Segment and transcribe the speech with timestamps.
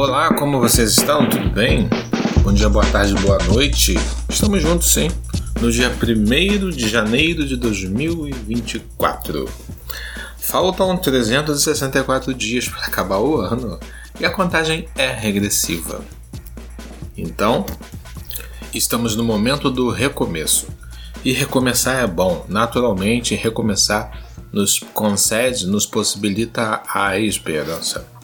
[0.00, 1.28] Olá, como vocês estão?
[1.28, 1.88] Tudo bem?
[2.44, 3.96] Bom dia, boa tarde, boa noite.
[4.28, 5.08] Estamos juntos, sim.
[5.60, 9.50] No dia 1 de janeiro de 2024.
[10.38, 13.80] Faltam 364 dias para acabar o ano
[14.20, 16.00] e a contagem é regressiva.
[17.16, 17.66] Então,
[18.72, 20.68] estamos no momento do recomeço.
[21.24, 22.46] E recomeçar é bom.
[22.48, 24.12] Naturalmente, recomeçar
[24.52, 28.16] nos concede, nos possibilita a esperança.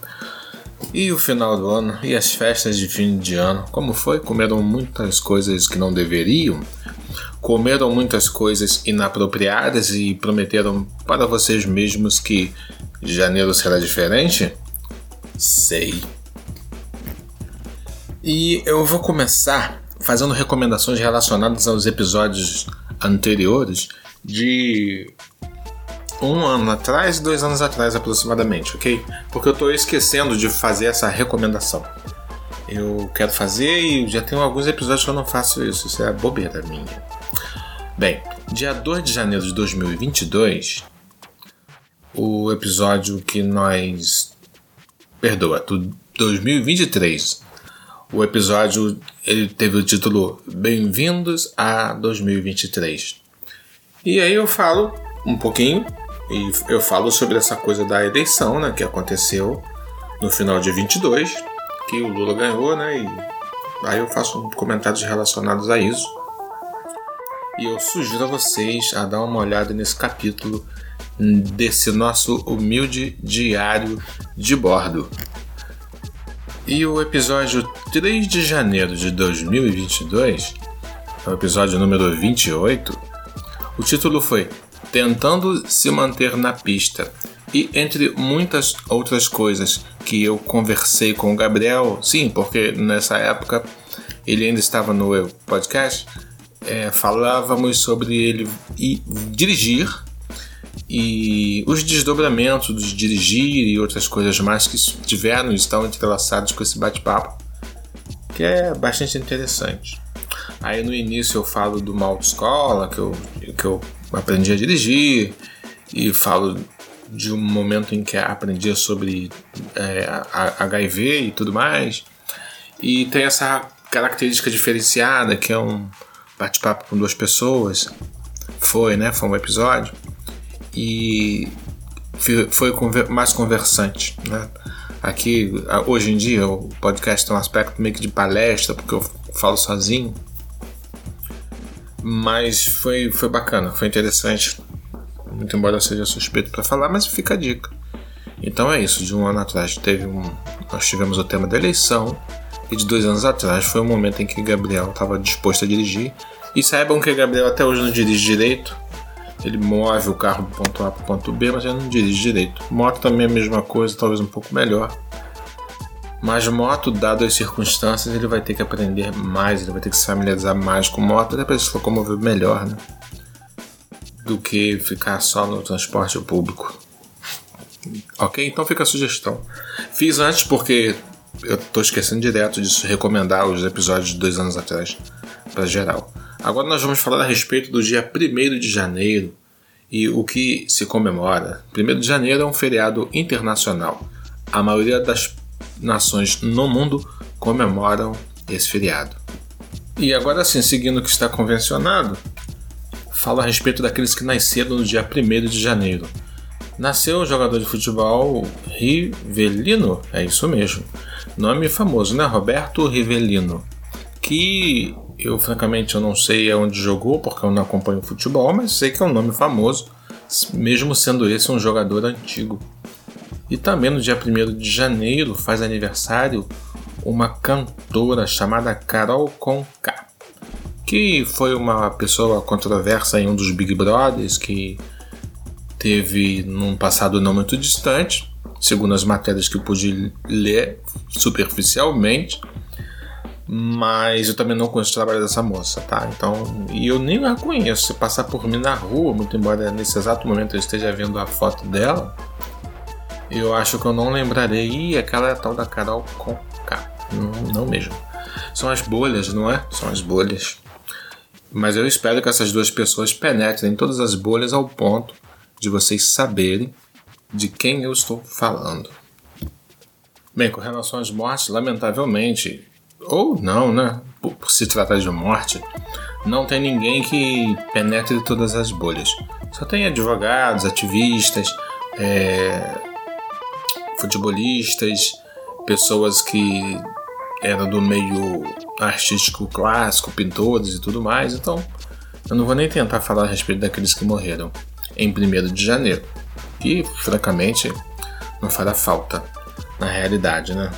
[0.92, 4.20] E o final do ano e as festas de fim de ano, como foi?
[4.20, 6.60] Comeram muitas coisas que não deveriam?
[7.40, 12.52] Comeram muitas coisas inapropriadas e prometeram para vocês mesmos que
[13.02, 14.52] janeiro será diferente?
[15.36, 16.02] Sei.
[18.22, 22.66] E eu vou começar fazendo recomendações relacionadas aos episódios
[23.02, 23.88] anteriores
[24.24, 25.12] de
[26.20, 29.04] um ano atrás, dois anos atrás aproximadamente, ok?
[29.30, 31.84] Porque eu estou esquecendo de fazer essa recomendação.
[32.68, 36.12] Eu quero fazer e já tem alguns episódios que eu não faço isso, isso é
[36.12, 37.04] bobeira minha.
[37.96, 40.84] Bem, dia 2 de janeiro de 2022,
[42.14, 44.32] o episódio que nós.
[45.20, 47.42] Perdoa, do 2023.
[48.12, 53.20] O episódio ele teve o título Bem-vindos a 2023.
[54.04, 54.94] E aí eu falo
[55.26, 55.84] um pouquinho
[56.30, 59.62] e eu falo sobre essa coisa da eleição, né, que aconteceu
[60.22, 61.34] no final de 22,
[61.88, 66.06] que o Lula ganhou, né, e aí eu faço comentários relacionados a isso.
[67.58, 70.64] E eu sugiro a vocês a dar uma olhada nesse capítulo
[71.18, 74.02] desse nosso humilde diário
[74.36, 75.08] de bordo.
[76.66, 80.54] E o episódio 3 de janeiro de 2022,
[81.26, 82.98] é o episódio número 28,
[83.78, 84.48] o título foi
[84.94, 87.12] tentando se manter na pista.
[87.52, 93.64] E entre muitas outras coisas que eu conversei com o Gabriel, sim, porque nessa época
[94.24, 96.06] ele ainda estava no podcast,
[96.64, 99.92] é, falávamos sobre ele e dirigir
[100.88, 106.78] e os desdobramentos de dirigir e outras coisas mais que tiveram estão entrelaçados com esse
[106.78, 107.36] bate-papo,
[108.36, 110.03] que é bastante interessante.
[110.64, 113.12] Aí no início eu falo do mal de escola, que eu,
[113.54, 115.34] que eu aprendi a dirigir
[115.92, 116.58] e falo
[117.10, 119.30] de um momento em que aprendi sobre
[119.76, 122.02] é, HIV e tudo mais.
[122.80, 125.86] E tem essa característica diferenciada que é um
[126.38, 127.90] bate-papo com duas pessoas.
[128.58, 129.12] Foi, né?
[129.12, 129.92] Foi um episódio.
[130.74, 131.46] E
[132.48, 132.72] foi
[133.10, 134.48] mais conversante, né?
[135.02, 135.52] Aqui,
[135.86, 139.04] hoje em dia, o podcast tem um aspecto meio que de palestra, porque eu
[139.34, 140.14] falo sozinho.
[142.06, 144.60] Mas foi, foi bacana, foi interessante.
[145.32, 147.70] Muito embora eu seja suspeito para falar, mas fica a dica.
[148.42, 150.22] Então é isso, de um ano atrás teve um,
[150.70, 152.14] nós tivemos o tema da eleição
[152.70, 156.12] e de dois anos atrás foi o momento em que Gabriel estava disposto a dirigir.
[156.54, 158.76] E saibam que Gabriel até hoje não dirige direito.
[159.42, 162.20] Ele move o carro do ponto A para o ponto B, mas ele não dirige
[162.20, 162.62] direito.
[162.70, 164.94] Moto também é a mesma coisa, talvez um pouco melhor.
[166.24, 169.96] Mas moto, dado as circunstâncias, ele vai ter que aprender mais, ele vai ter que
[169.96, 172.78] se familiarizar mais com moto, até para se locomover melhor, né?
[174.24, 176.82] Do que ficar só no transporte público.
[178.18, 178.48] Ok?
[178.48, 179.42] Então fica a sugestão.
[179.92, 180.96] Fiz antes porque
[181.42, 184.96] eu estou esquecendo direto de recomendar os episódios de dois anos atrás
[185.52, 186.10] para geral.
[186.42, 189.36] Agora nós vamos falar a respeito do dia 1 de janeiro
[189.92, 191.62] e o que se comemora.
[191.76, 194.08] 1 de janeiro é um feriado internacional.
[194.50, 195.34] A maioria das
[195.80, 197.06] nações no mundo
[197.38, 198.12] comemoram
[198.48, 199.16] esse feriado.
[199.98, 202.16] E agora sim, seguindo o que está convencionado,
[203.12, 206.06] fala a respeito daqueles que nasceram no dia 1 de janeiro.
[206.78, 210.84] Nasceu o jogador de futebol Rivelino, é isso mesmo.
[211.36, 212.24] Nome famoso, né?
[212.24, 213.64] Roberto Rivelino.
[214.20, 218.90] Que eu francamente eu não sei onde jogou, porque eu não acompanho futebol, mas sei
[218.90, 219.86] que é um nome famoso,
[220.52, 222.58] mesmo sendo esse um jogador antigo.
[223.54, 226.44] E também no dia 1 de janeiro faz aniversário
[227.04, 230.08] uma cantora chamada Carol Conká,
[230.84, 234.76] que foi uma pessoa controversa em um dos Big Brothers que
[235.78, 238.28] teve num passado não muito distante,
[238.60, 240.80] segundo as matérias que eu pude ler
[241.10, 242.40] superficialmente.
[243.46, 246.10] Mas eu também não conheço o trabalho dessa moça, tá?
[246.12, 247.86] Então, e eu nem a conheço.
[247.86, 251.26] Se passar por mim na rua, muito embora nesse exato momento eu esteja vendo a
[251.26, 252.16] foto dela,
[253.34, 254.68] eu acho que eu não lembrarei.
[254.68, 256.34] Ih, aquela tal da Carol com
[256.66, 256.94] K.
[257.12, 257.94] Não, não mesmo.
[258.54, 259.64] São as bolhas, não é?
[259.70, 260.58] São as bolhas.
[261.52, 265.14] Mas eu espero que essas duas pessoas penetrem todas as bolhas ao ponto
[265.60, 266.74] de vocês saberem
[267.32, 268.90] de quem eu estou falando.
[270.34, 272.66] Bem, com relação às mortes, lamentavelmente,
[273.00, 274.00] ou não, né?
[274.20, 275.60] Por, por, se tratar de morte,
[276.26, 279.08] não tem ninguém que penetre todas as bolhas.
[279.52, 281.54] Só tem advogados, ativistas,
[281.98, 282.93] é,
[284.04, 285.12] futebolistas,
[285.66, 286.78] pessoas que
[287.42, 288.44] eram do meio
[288.80, 291.34] artístico clássico, pintores e tudo mais.
[291.34, 291.62] Então,
[292.28, 294.50] eu não vou nem tentar falar a respeito daqueles que morreram
[294.96, 296.02] em 1 de janeiro,
[296.60, 297.72] que francamente
[298.40, 299.22] não fará falta
[299.78, 300.70] na realidade, né?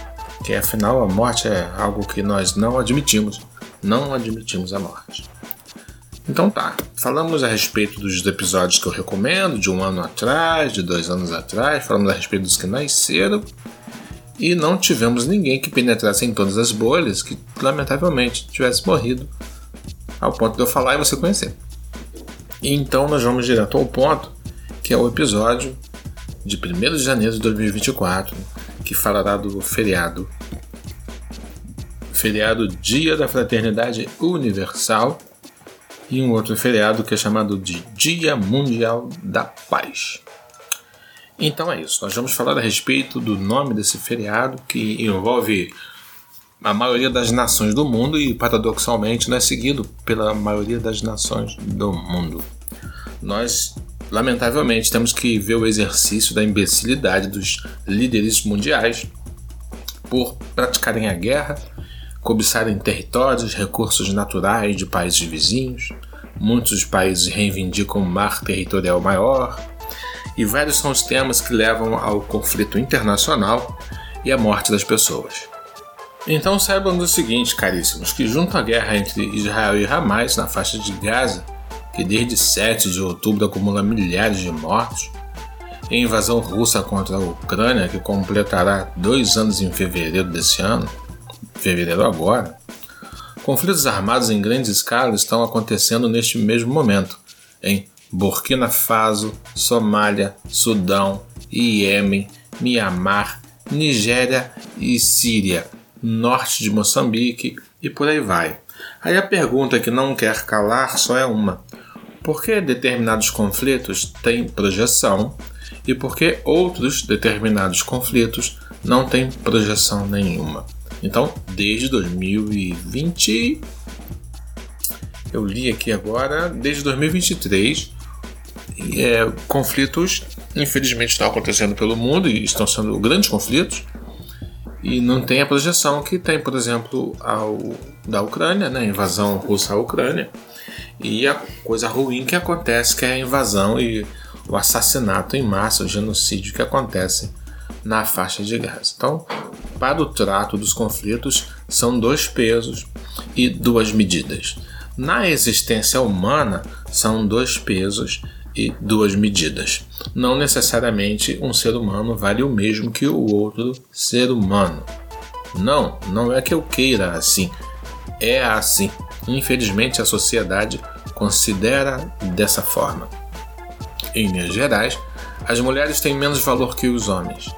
[0.44, 3.40] Que afinal a morte é algo que nós não admitimos,
[3.82, 5.28] não admitimos a morte.
[6.28, 10.82] Então tá, falamos a respeito dos episódios que eu recomendo, de um ano atrás, de
[10.82, 13.42] dois anos atrás, falamos a respeito dos que nasceram
[14.38, 19.28] e não tivemos ninguém que penetrasse em todas as bolhas que lamentavelmente tivesse morrido
[20.20, 21.54] ao ponto de eu falar e você conhecer.
[22.60, 24.32] Então nós vamos direto ao ponto,
[24.82, 25.76] que é o episódio
[26.44, 28.36] de 1 de janeiro de 2024,
[28.84, 30.28] que falará do feriado.
[32.12, 35.18] Feriado Dia da Fraternidade Universal
[36.10, 40.20] e um outro feriado que é chamado de Dia Mundial da Paz.
[41.38, 45.70] Então é isso, nós vamos falar a respeito do nome desse feriado que envolve
[46.62, 51.54] a maioria das nações do mundo e paradoxalmente não é seguido pela maioria das nações
[51.56, 52.42] do mundo.
[53.20, 53.74] Nós,
[54.10, 59.06] lamentavelmente, temos que ver o exercício da imbecilidade dos líderes mundiais
[60.08, 61.56] por praticarem a guerra
[62.26, 65.90] cobiçarem territórios, recursos naturais de países vizinhos.
[66.40, 69.56] Muitos países reivindicam um mar territorial maior.
[70.36, 73.78] E vários são os temas que levam ao conflito internacional
[74.24, 75.48] e à morte das pessoas.
[76.26, 80.80] Então saibam do seguinte, caríssimos, que junto à guerra entre Israel e Hamas na faixa
[80.80, 81.44] de Gaza,
[81.94, 85.08] que desde 7 de outubro acumula milhares de mortos,
[85.88, 90.88] e a invasão russa contra a Ucrânia, que completará dois anos em fevereiro desse ano,
[91.58, 92.56] fevereiro agora,
[93.42, 97.18] conflitos armados em grande escala estão acontecendo neste mesmo momento
[97.62, 101.22] em Burkina Faso, Somália, Sudão,
[101.52, 102.28] Iêmen,
[102.60, 105.66] Mianmar, Nigéria e Síria,
[106.02, 108.58] norte de Moçambique e por aí vai.
[109.02, 111.64] Aí a pergunta que não quer calar só é uma:
[112.22, 115.36] por que determinados conflitos têm projeção
[115.86, 120.66] e por que outros determinados conflitos não têm projeção nenhuma?
[121.02, 123.60] Então, desde 2020,
[125.32, 127.92] eu li aqui agora, desde 2023,
[128.96, 130.22] é, conflitos
[130.54, 133.84] infelizmente estão acontecendo pelo mundo e estão sendo grandes conflitos
[134.82, 137.58] e não tem a projeção que tem, por exemplo, ao,
[138.06, 140.30] da Ucrânia, né, a invasão russa à Ucrânia
[141.00, 141.34] e a
[141.64, 144.06] coisa ruim que acontece que é a invasão e
[144.48, 147.32] o assassinato em massa, o genocídio que acontece
[147.84, 148.94] na faixa de Gaza.
[148.96, 149.26] Então,
[149.78, 152.86] para o trato dos conflitos, são dois pesos
[153.34, 154.56] e duas medidas.
[154.96, 158.22] Na existência humana, são dois pesos
[158.54, 159.84] e duas medidas.
[160.14, 164.82] Não necessariamente um ser humano vale o mesmo que o outro ser humano.
[165.54, 167.50] Não, não é que eu queira assim.
[168.18, 168.90] É assim.
[169.28, 170.80] Infelizmente, a sociedade
[171.14, 171.98] considera
[172.34, 173.08] dessa forma.
[174.14, 174.98] Em linhas gerais,
[175.46, 177.54] as mulheres têm menos valor que os homens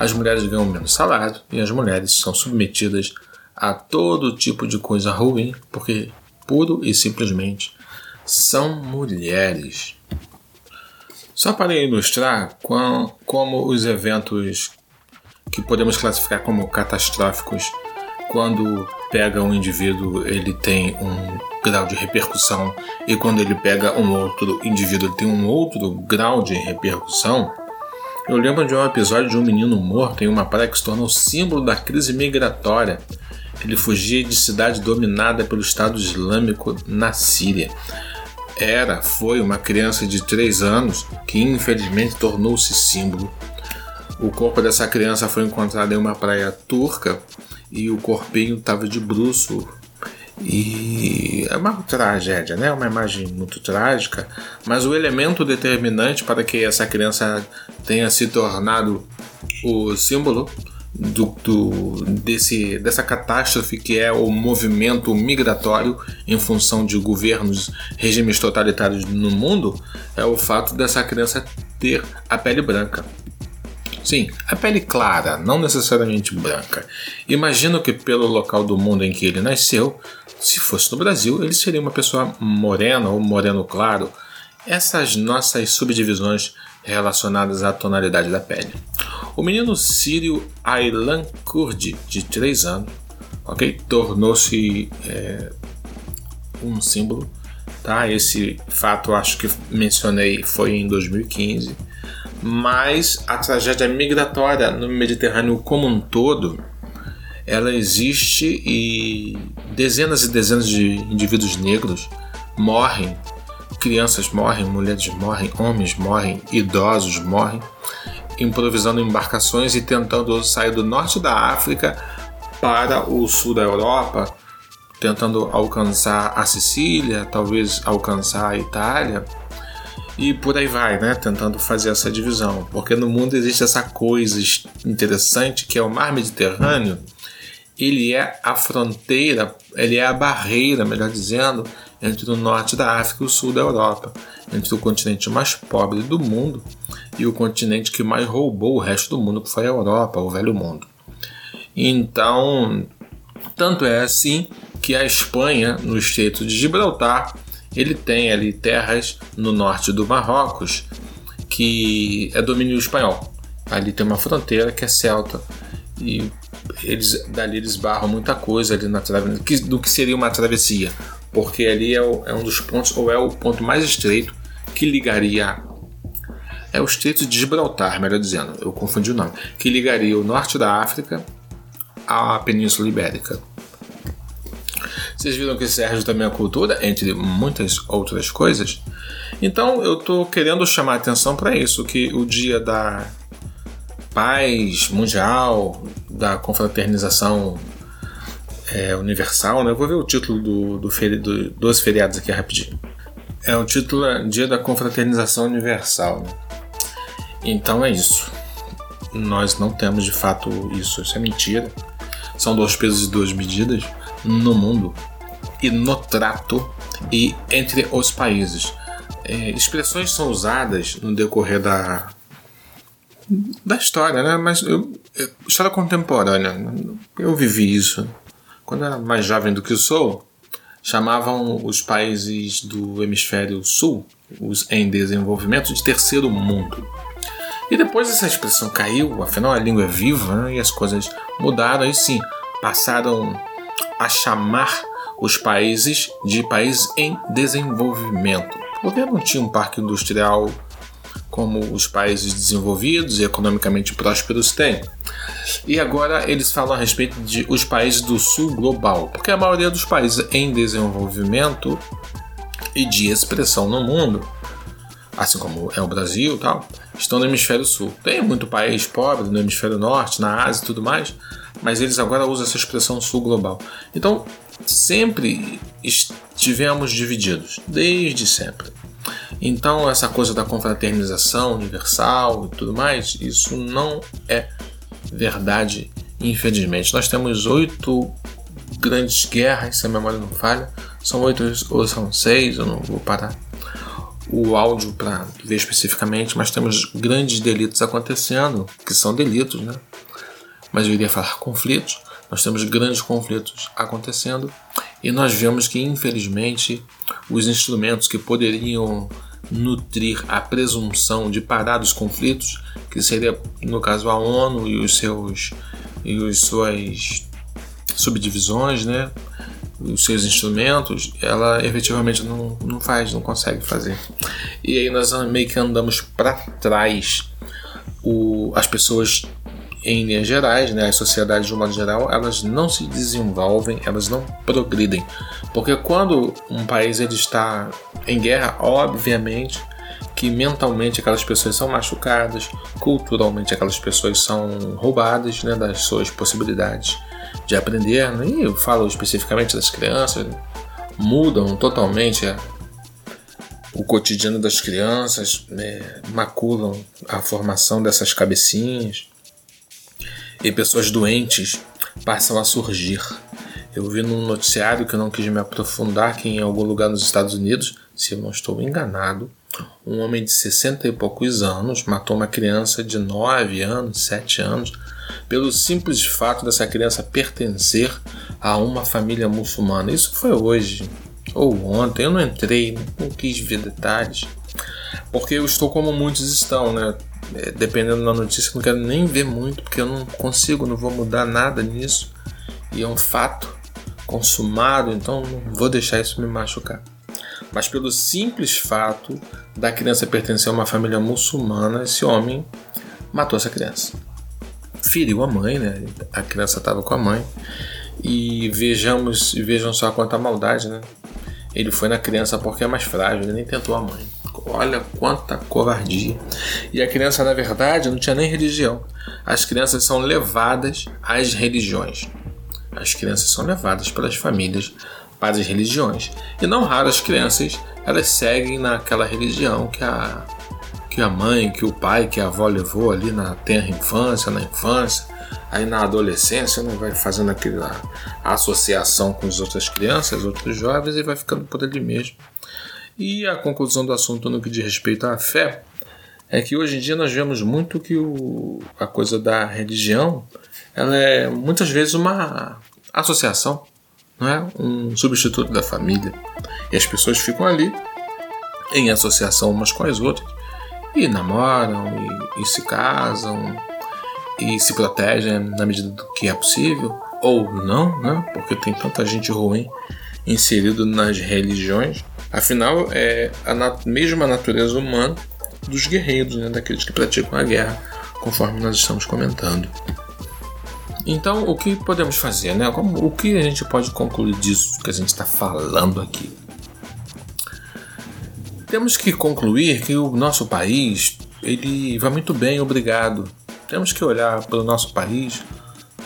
[0.00, 3.12] as mulheres ganham menos salário e as mulheres são submetidas
[3.54, 6.10] a todo tipo de coisa ruim, porque
[6.46, 7.76] puro e simplesmente
[8.24, 9.94] são mulheres.
[11.34, 12.56] Só para ilustrar
[13.26, 14.70] como os eventos
[15.52, 17.70] que podemos classificar como catastróficos,
[18.30, 22.74] quando pega um indivíduo, ele tem um grau de repercussão,
[23.06, 27.52] e quando ele pega um outro indivíduo, ele tem um outro grau de repercussão.
[28.30, 31.08] Eu lembro de um episódio de um menino morto em uma praia que se tornou
[31.08, 33.00] símbolo da crise migratória.
[33.60, 37.68] Ele fugia de cidade dominada pelo Estado Islâmico na Síria.
[38.56, 43.28] Era, foi uma criança de 3 anos que infelizmente tornou-se símbolo.
[44.20, 47.18] O corpo dessa criança foi encontrado em uma praia turca
[47.68, 49.68] e o corpinho estava de bruço
[50.40, 50.99] e
[51.60, 52.72] uma tragédia, né?
[52.72, 54.26] Uma imagem muito trágica,
[54.66, 57.46] mas o elemento determinante para que essa criança
[57.84, 59.06] tenha se tornado
[59.64, 60.50] o símbolo
[60.94, 68.38] do, do, desse, dessa catástrofe que é o movimento migratório em função de governos, regimes
[68.38, 69.80] totalitários no mundo,
[70.16, 71.44] é o fato dessa criança
[71.78, 73.04] ter a pele branca.
[74.02, 76.86] Sim, a pele clara, não necessariamente branca.
[77.28, 80.00] Imagino que pelo local do mundo em que ele nasceu,
[80.38, 84.10] se fosse no Brasil, ele seria uma pessoa morena ou moreno claro.
[84.66, 88.72] Essas nossas subdivisões relacionadas à tonalidade da pele.
[89.36, 92.92] O menino sírio Aylan Kurdi, de 3 anos,
[93.44, 93.78] ok?
[93.88, 95.52] Tornou-se é,
[96.62, 97.30] um símbolo,
[97.82, 98.10] tá?
[98.10, 101.76] Esse fato acho que mencionei foi em 2015,
[102.42, 106.62] mas a tragédia migratória no Mediterrâneo como um todo,
[107.46, 109.36] ela existe e
[109.72, 112.08] dezenas e dezenas de indivíduos negros
[112.56, 113.16] morrem,
[113.80, 117.60] crianças morrem, mulheres morrem, homens morrem, idosos morrem,
[118.38, 121.96] improvisando embarcações e tentando sair do norte da África
[122.60, 124.32] para o sul da Europa,
[125.00, 129.24] tentando alcançar a Sicília, talvez alcançar a Itália.
[130.20, 131.14] E por aí vai, né?
[131.14, 132.68] Tentando fazer essa divisão.
[132.70, 134.38] Porque no mundo existe essa coisa
[134.84, 136.98] interessante que é o mar Mediterrâneo.
[137.78, 141.64] Ele é a fronteira, ele é a barreira, melhor dizendo,
[142.02, 144.12] entre o norte da África e o sul da Europa,
[144.52, 146.62] entre o continente mais pobre do mundo
[147.18, 150.28] e o continente que mais roubou o resto do mundo, que foi a Europa, o
[150.28, 150.86] velho mundo.
[151.74, 152.86] Então,
[153.56, 154.48] tanto é assim
[154.82, 157.34] que a Espanha, no Estreito de Gibraltar,
[157.74, 160.84] ele tem ali terras no norte do Marrocos
[161.48, 163.32] que é domínio espanhol.
[163.70, 165.40] Ali tem uma fronteira que é celta
[166.00, 166.30] e
[166.82, 170.92] eles dali eles barram muita coisa ali na travessia, do que seria uma travessia,
[171.32, 174.34] porque ali é, o, é, um dos pontos ou é o ponto mais estreito
[174.74, 175.62] que ligaria
[176.72, 180.56] é o Estreito de Gibraltar, melhor dizendo, eu confundi o nome, que ligaria o norte
[180.56, 181.24] da África
[182.06, 183.40] à Península Ibérica.
[185.16, 188.82] Vocês viram que Sérgio também é cultura, entre muitas outras coisas.
[189.40, 193.06] Então eu estou querendo chamar atenção para isso, que o dia da
[194.12, 197.58] paz mundial, da confraternização
[198.72, 199.70] é, universal, né?
[199.70, 202.78] Eu vou ver o título do, do, feri do, dos feriados aqui rapidinho.
[203.44, 206.24] É o título é Dia da Confraternização Universal.
[207.42, 208.30] Então é isso.
[209.12, 211.70] Nós não temos de fato isso, isso é mentira.
[212.40, 213.84] São dois pesos e duas medidas
[214.24, 214.94] no mundo
[215.62, 216.72] e no trato
[217.12, 218.72] e entre os países.
[219.24, 222.08] É, expressões são usadas no decorrer da,
[223.62, 224.38] da história, né?
[224.38, 224.90] Mas eu,
[225.46, 226.56] história contemporânea,
[227.18, 228.08] eu vivi isso.
[228.64, 230.26] Quando eu era mais jovem do que sou,
[230.82, 234.06] chamavam os países do hemisfério sul,
[234.40, 236.88] os em desenvolvimento, de terceiro mundo.
[237.70, 240.54] E depois essa expressão caiu, afinal a língua é viva né?
[240.54, 241.08] e as coisas
[241.38, 242.18] mudaram, e sim,
[242.60, 243.40] passaram
[243.98, 244.82] a chamar
[245.18, 248.58] os países de países em desenvolvimento.
[248.80, 250.50] Porque não tinha um parque industrial
[251.30, 254.80] como os países desenvolvidos e economicamente prósperos têm.
[255.66, 259.70] E agora eles falam a respeito de os países do sul global, porque a maioria
[259.70, 261.78] dos países em desenvolvimento
[262.74, 264.26] e de expressão no mundo,
[265.20, 266.66] assim como é o Brasil, tal,
[266.98, 267.92] estão no hemisfério sul.
[268.02, 271.14] Tem muito país pobre no hemisfério norte, na Ásia e tudo mais,
[271.62, 273.60] mas eles agora usam essa expressão sul global.
[273.94, 274.24] Então,
[274.64, 278.72] sempre estivemos divididos, desde sempre.
[279.42, 284.48] Então, essa coisa da confraternização universal e tudo mais, isso não é
[285.12, 286.94] verdade, infelizmente.
[286.94, 288.10] Nós temos oito
[288.78, 290.70] grandes guerras, se a memória não falha.
[291.04, 293.34] São oito ou são seis, eu não vou parar
[294.32, 299.74] o áudio para ver especificamente, mas temos grandes delitos acontecendo, que são delitos, né?
[300.72, 302.00] Mas eu iria falar conflitos.
[302.30, 304.52] Nós temos grandes conflitos acontecendo
[305.02, 306.82] e nós vemos que, infelizmente,
[307.28, 309.08] os instrumentos que poderiam
[309.50, 314.96] nutrir a presunção de parar dos conflitos, que seria, no caso, a ONU e os
[314.96, 315.50] seus
[316.04, 317.28] e os suas
[317.96, 319.10] subdivisões, né?
[319.80, 323.96] Os seus instrumentos, ela efetivamente não, não faz, não consegue fazer.
[324.62, 327.30] E aí nós meio que andamos para trás.
[328.02, 329.24] O, as pessoas
[329.82, 334.08] em linhas gerais, né, as sociedades de um modo geral, elas não se desenvolvem, elas
[334.08, 335.04] não progridem.
[335.54, 337.70] Porque quando um país ele está
[338.06, 339.60] em guerra, obviamente
[340.14, 346.98] que mentalmente aquelas pessoas são machucadas, culturalmente aquelas pessoas são roubadas né, das suas possibilidades
[347.50, 348.26] de aprender, né?
[348.28, 350.24] e eu falo especificamente das crianças,
[350.96, 352.24] mudam totalmente
[353.74, 356.00] o cotidiano das crianças, né?
[356.10, 359.08] maculam a formação dessas cabecinhas
[360.44, 361.60] e pessoas doentes
[362.04, 363.00] passam a surgir.
[363.74, 367.02] Eu vi num noticiário que eu não quis me aprofundar que em algum lugar nos
[367.02, 369.28] Estados Unidos, se eu não estou enganado,
[369.84, 374.72] um homem de 60 e poucos anos matou uma criança de 9 anos, 7 anos,
[375.30, 377.90] pelo simples fato dessa criança pertencer
[378.38, 379.90] a uma família muçulmana.
[379.90, 380.90] Isso foi hoje
[381.34, 384.26] ou ontem, eu não entrei, não quis ver detalhes,
[385.10, 386.94] porque eu estou como muitos estão, né?
[387.34, 390.90] é, dependendo da notícia, não quero nem ver muito, porque eu não consigo, não vou
[390.90, 392.12] mudar nada nisso.
[392.72, 393.48] E é um fato
[394.06, 396.82] consumado, então não vou deixar isso me machucar.
[397.52, 399.20] Mas pelo simples fato
[399.56, 402.44] da criança pertencer a uma família muçulmana, esse homem
[403.12, 404.09] matou essa criança.
[404.82, 405.82] Feriu a mãe, né?
[406.12, 407.24] A criança estava com a mãe.
[408.02, 410.80] E vejamos, vejam só quanta maldade, né?
[411.54, 414.06] Ele foi na criança porque é mais frágil, ele nem tentou a mãe.
[414.46, 416.16] Olha quanta covardia.
[416.72, 418.84] E a criança, na verdade, não tinha nem religião.
[419.26, 422.08] As crianças são levadas às religiões.
[422.72, 424.72] As crianças são levadas pelas famílias
[425.18, 426.10] para as religiões.
[426.40, 430.24] E não raro as crianças elas seguem naquela religião que a,
[431.00, 434.42] que a mãe, que o pai, que a avó levou ali na tenra infância, na
[434.42, 435.06] infância.
[435.50, 437.74] Aí na adolescência né, vai fazendo aquela
[438.22, 442.16] associação com as outras crianças, outros jovens e vai ficando por ali mesmo.
[442.98, 445.62] E a conclusão do assunto no que diz respeito à fé
[446.28, 450.22] é que hoje em dia nós vemos muito que o, a coisa da religião
[450.76, 452.60] ela é muitas vezes uma
[452.92, 453.64] associação,
[454.18, 454.46] não é?
[454.58, 456.12] um substituto da família.
[456.70, 457.72] E as pessoas ficam ali
[458.74, 460.39] em associação umas com as outras
[460.94, 463.56] e namoram e, e se casam
[464.38, 468.24] e se protegem na medida do que é possível ou não, né?
[468.32, 469.68] porque tem tanta gente ruim
[470.26, 475.16] inserido nas religiões Afinal, é a nat mesma natureza humana
[475.66, 477.82] dos guerreiros, né, daqueles que praticam a guerra,
[478.20, 479.68] conforme nós estamos comentando.
[481.04, 482.54] Então, o que podemos fazer?
[482.54, 482.70] Né?
[482.70, 486.30] Como, o que a gente pode concluir disso que a gente está falando aqui?
[488.70, 493.28] Temos que concluir que o nosso país ele vai muito bem, obrigado.
[493.68, 495.42] Temos que olhar para o nosso país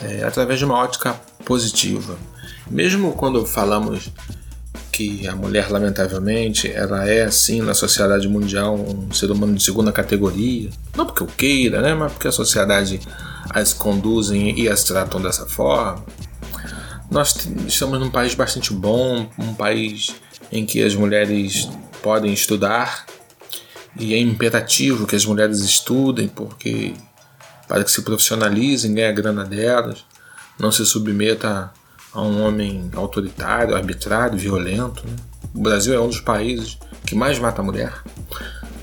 [0.02, 1.12] é, através de uma ótica
[1.44, 2.16] positiva.
[2.71, 4.11] Mesmo quando falamos
[4.90, 9.92] que a mulher, lamentavelmente, ela é, assim, na sociedade mundial, um ser humano de segunda
[9.92, 10.71] categoria.
[10.97, 11.92] Não porque eu queira, né?
[11.94, 12.99] Mas porque a sociedade
[13.50, 16.02] as conduzem e as tratam dessa forma.
[17.11, 20.14] Nós estamos num país bastante bom, um país
[20.50, 21.68] em que as mulheres
[22.05, 23.07] podem estudar
[23.99, 26.93] e é imperativo que as mulheres estudem porque
[27.67, 30.05] para que se profissionalizem, ganhem a grana delas,
[30.59, 31.73] não se submeta
[32.12, 35.03] a um homem autoritário, arbitrário, violento.
[35.07, 35.17] Né?
[35.55, 38.03] O Brasil é um dos países que mais mata a mulher.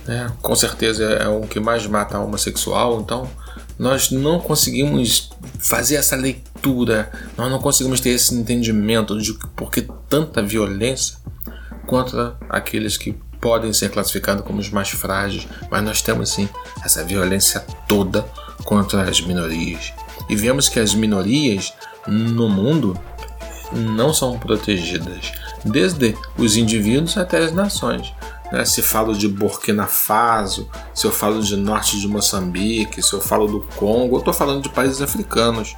[0.07, 0.31] Né?
[0.41, 3.01] Com certeza é o que mais mata a homossexual.
[3.01, 3.29] Então,
[3.77, 5.29] nós não conseguimos
[5.59, 11.20] fazer essa leitura, nós não conseguimos ter esse entendimento de por que tanta violência
[11.91, 16.47] contra aqueles que podem ser classificados como os mais frágeis, mas nós temos sim
[16.85, 18.25] essa violência toda
[18.63, 19.91] contra as minorias.
[20.29, 21.73] E vemos que as minorias
[22.07, 22.97] no mundo
[23.73, 25.33] não são protegidas,
[25.65, 28.13] desde os indivíduos até as nações.
[28.53, 28.63] Né?
[28.63, 33.47] Se falo de Burkina Faso, se eu falo de norte de Moçambique, se eu falo
[33.47, 35.75] do Congo, eu estou falando de países africanos.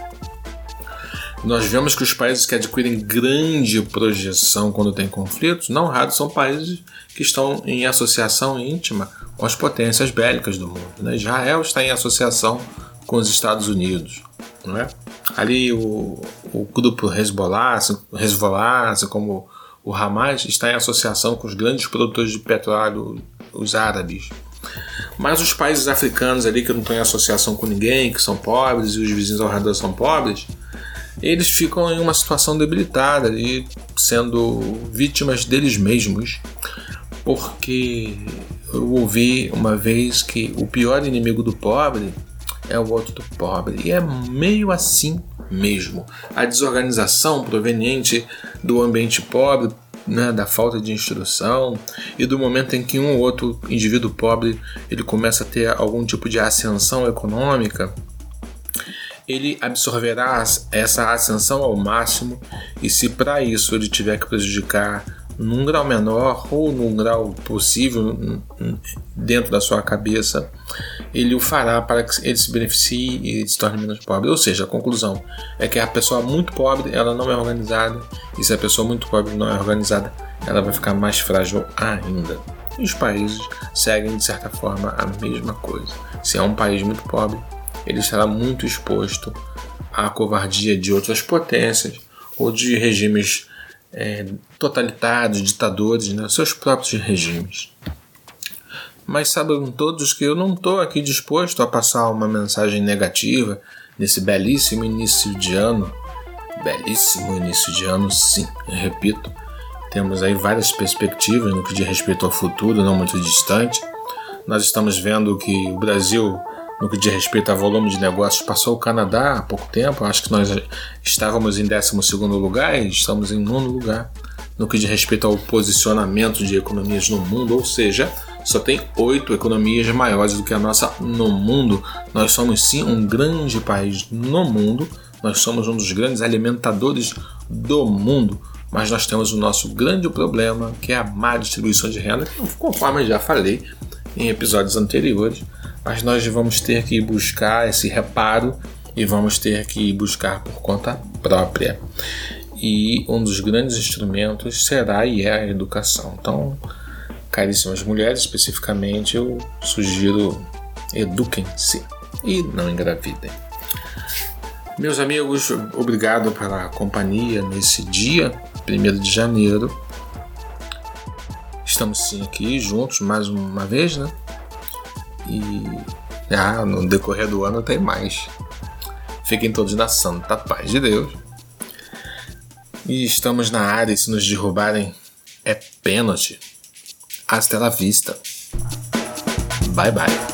[1.43, 6.29] Nós vemos que os países que adquirem grande projeção quando tem conflitos, não raros são
[6.29, 6.79] países
[7.15, 10.93] que estão em associação íntima com as potências bélicas do mundo.
[10.99, 11.15] Né?
[11.15, 12.61] Israel está em associação
[13.05, 14.23] com os Estados Unidos.
[14.65, 14.87] É?
[15.35, 16.21] ali o,
[16.53, 19.47] o grupo Hezbollah, assim, Hezbollah, assim como
[19.83, 24.29] o Hamas, está em associação com os grandes produtores de petróleo, os árabes.
[25.17, 28.93] Mas os países africanos ali que não estão em associação com ninguém, que são pobres
[28.93, 30.47] e os vizinhos ao redor são pobres,
[31.21, 36.39] eles ficam em uma situação debilitada ali, sendo vítimas deles mesmos.
[37.23, 38.17] Porque
[38.73, 42.13] eu ouvi uma vez que o pior inimigo do pobre
[42.69, 43.79] é o outro do pobre.
[43.85, 46.05] E é meio assim mesmo.
[46.35, 48.25] A desorganização proveniente
[48.63, 49.73] do ambiente pobre,
[50.05, 51.77] né, da falta de instrução
[52.17, 54.59] e do momento em que um ou outro indivíduo pobre
[54.91, 57.93] ele começa a ter algum tipo de ascensão econômica,
[59.27, 62.41] ele absorverá essa ascensão ao máximo
[62.81, 65.03] e se para isso ele tiver que prejudicar
[65.37, 68.41] num grau menor ou num grau possível
[69.15, 70.49] dentro da sua cabeça,
[71.13, 74.29] ele o fará para que ele se beneficie e se torne menos pobre.
[74.29, 75.21] Ou seja, a conclusão
[75.57, 77.99] é que a pessoa muito pobre ela não é organizada
[78.37, 80.13] e se a pessoa muito pobre não é organizada,
[80.45, 82.37] ela vai ficar mais frágil ainda.
[82.77, 83.39] E os países
[83.73, 85.93] seguem de certa forma a mesma coisa.
[86.23, 87.39] Se é um país muito pobre,
[87.85, 89.33] ele estará muito exposto
[89.91, 91.99] à covardia de outras potências
[92.37, 93.47] ou de regimes
[93.91, 94.25] é,
[94.57, 97.71] totalitários, ditadores, né, seus próprios regimes.
[99.05, 103.61] Mas sabem todos que eu não estou aqui disposto a passar uma mensagem negativa
[103.99, 105.93] nesse belíssimo início de ano.
[106.63, 109.31] Belíssimo início de ano, sim, eu repito.
[109.91, 113.79] Temos aí várias perspectivas no que diz respeito ao futuro, não muito distante.
[114.47, 116.39] Nós estamos vendo que o Brasil
[116.83, 120.03] no que diz respeito a volume de negócios, passou o Canadá há pouco tempo.
[120.03, 120.53] Acho que nós
[121.01, 124.11] estávamos em 12 lugar e estamos em nono lugar
[124.59, 128.11] no que diz respeito ao posicionamento de economias no mundo, ou seja,
[128.43, 131.81] só tem oito economias maiores do que a nossa no mundo.
[132.13, 134.85] Nós somos sim um grande país no mundo,
[135.23, 137.13] nós somos um dos grandes alimentadores
[137.49, 141.99] do mundo, mas nós temos o nosso grande problema que é a má distribuição de
[141.99, 142.27] renda,
[142.59, 143.63] conforme já falei
[144.17, 145.43] em episódios anteriores.
[145.83, 148.57] Mas nós vamos ter que buscar esse reparo
[148.95, 151.79] e vamos ter que buscar por conta própria.
[152.55, 156.17] E um dos grandes instrumentos será e é a educação.
[156.19, 156.57] Então,
[157.29, 160.45] caríssimas mulheres, especificamente, eu sugiro
[160.93, 161.83] eduquem-se
[162.23, 163.31] e não engravidem.
[164.79, 168.31] Meus amigos, obrigado pela companhia nesse dia,
[168.67, 169.75] 1 de janeiro.
[171.65, 174.11] Estamos sim aqui juntos mais uma vez, né?
[175.27, 175.63] E
[176.35, 178.27] ah, no decorrer do ano tem mais.
[179.25, 181.13] Fiquem todos na santa paz de Deus.
[182.85, 184.93] E estamos na área e se nos derrubarem
[185.45, 186.39] é pênalti.
[187.27, 188.17] Hasta la vista.
[189.73, 190.32] Bye bye.